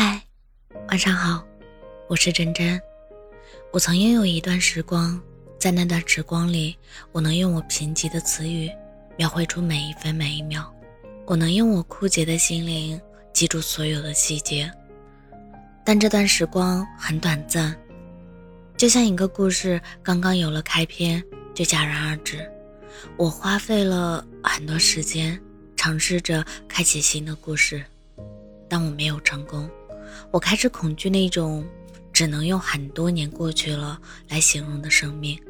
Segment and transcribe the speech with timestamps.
[0.00, 0.22] 嗨，
[0.90, 1.44] 晚上好，
[2.06, 2.80] 我是真真。
[3.72, 5.20] 我曾拥有一段时光，
[5.58, 6.78] 在那段时光里，
[7.10, 8.70] 我能用我贫瘠的词语
[9.16, 10.72] 描绘出每一分每一秒，
[11.26, 13.00] 我能用我枯竭的心灵
[13.32, 14.70] 记住所有的细节。
[15.84, 17.76] 但这段时光很短暂，
[18.76, 21.20] 就像一个故事刚刚有了开篇
[21.52, 22.48] 就戛然而止。
[23.16, 25.36] 我花费了很多时间，
[25.74, 27.84] 尝试着开启新的故事，
[28.68, 29.68] 但我没有成功。
[30.30, 31.64] 我开始恐惧那种
[32.12, 35.40] 只能用很多年过去了来形容的生命，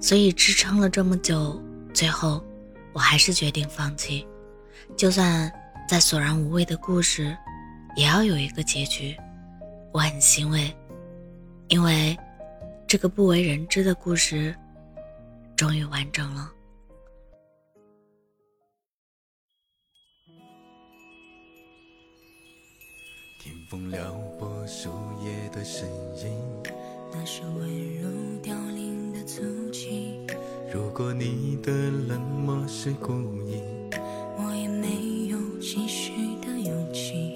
[0.00, 1.60] 所以支撑了这么久，
[1.92, 2.44] 最后
[2.92, 4.26] 我还是决定放弃。
[4.96, 5.50] 就算
[5.88, 7.36] 再索然无味的故事，
[7.96, 9.16] 也要有一个结局。
[9.92, 10.74] 我很欣慰，
[11.68, 12.16] 因为
[12.86, 14.54] 这个不为人知的故事
[15.56, 16.50] 终于完整了。
[23.44, 24.00] 听风撩
[24.38, 24.88] 拨树
[25.22, 26.32] 叶的声音，
[27.12, 27.68] 那是温
[28.00, 28.08] 柔
[28.42, 30.16] 凋零的足迹。
[30.72, 33.12] 如果你的冷漠是故
[33.46, 33.60] 意，
[34.38, 37.34] 我也没有继续的勇气。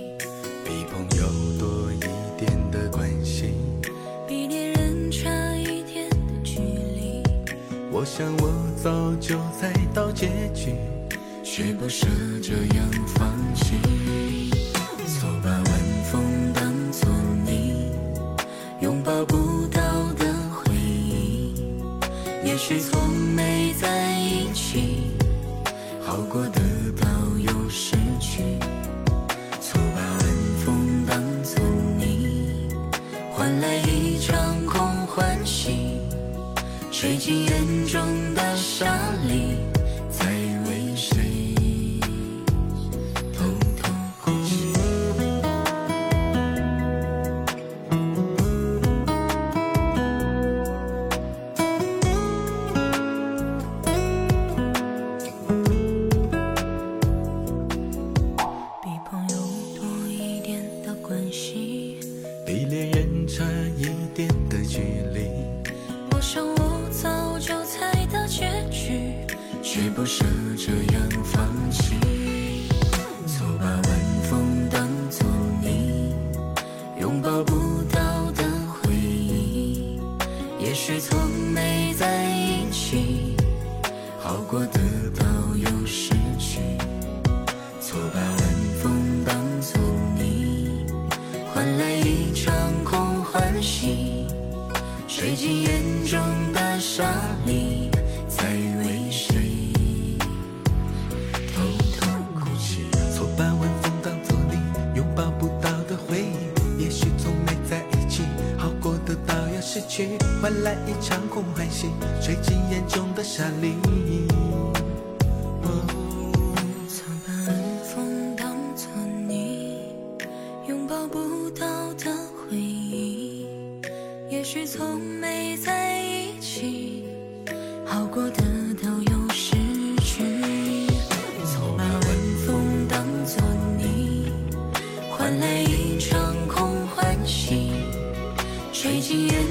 [0.64, 2.00] 比朋友多一
[2.40, 3.52] 点的关系，
[4.26, 7.22] 比恋人差一点的距离。
[7.92, 8.50] 我想我
[8.82, 10.74] 早就猜到结局，
[11.44, 12.06] 却不舍
[12.42, 13.74] 这样放弃。
[19.08, 19.80] 抱不到
[20.18, 21.54] 的回忆，
[22.44, 22.78] 也许
[62.44, 63.44] 比恋人差
[63.76, 64.78] 一点的距
[65.14, 65.28] 离，
[66.10, 69.12] 我想我早就猜到结局，
[69.62, 70.24] 却不舍
[70.56, 71.94] 这样放弃。
[73.26, 73.82] 错把晚
[74.24, 75.26] 风当作
[75.62, 76.12] 你
[77.00, 80.00] 拥抱不到的回忆，
[80.58, 81.18] 也许从
[81.52, 83.36] 没在一起，
[84.18, 84.80] 好过得
[91.68, 94.24] 换来一场空欢喜，
[95.06, 96.18] 吹进眼中
[96.54, 97.04] 的沙
[97.46, 97.90] 砾，
[98.26, 99.36] 再为谁
[101.54, 101.60] 偷
[102.00, 102.86] 偷哭泣？
[103.14, 104.56] 错把晚风当作你
[104.96, 108.22] 拥抱不到的回忆，也许从没在一起，
[108.56, 111.90] 好过得到又失去，换来一场空欢喜，
[112.22, 114.37] 吹进眼中的沙砾。
[124.50, 127.04] 许从没在一起，
[127.84, 128.42] 好过的
[128.82, 129.54] 都有失
[130.00, 130.24] 去。
[131.44, 132.02] 错把晚
[132.46, 133.42] 风当作
[133.76, 134.32] 你，
[135.10, 137.72] 换来一场空欢喜。
[138.72, 139.47] 吹进眼。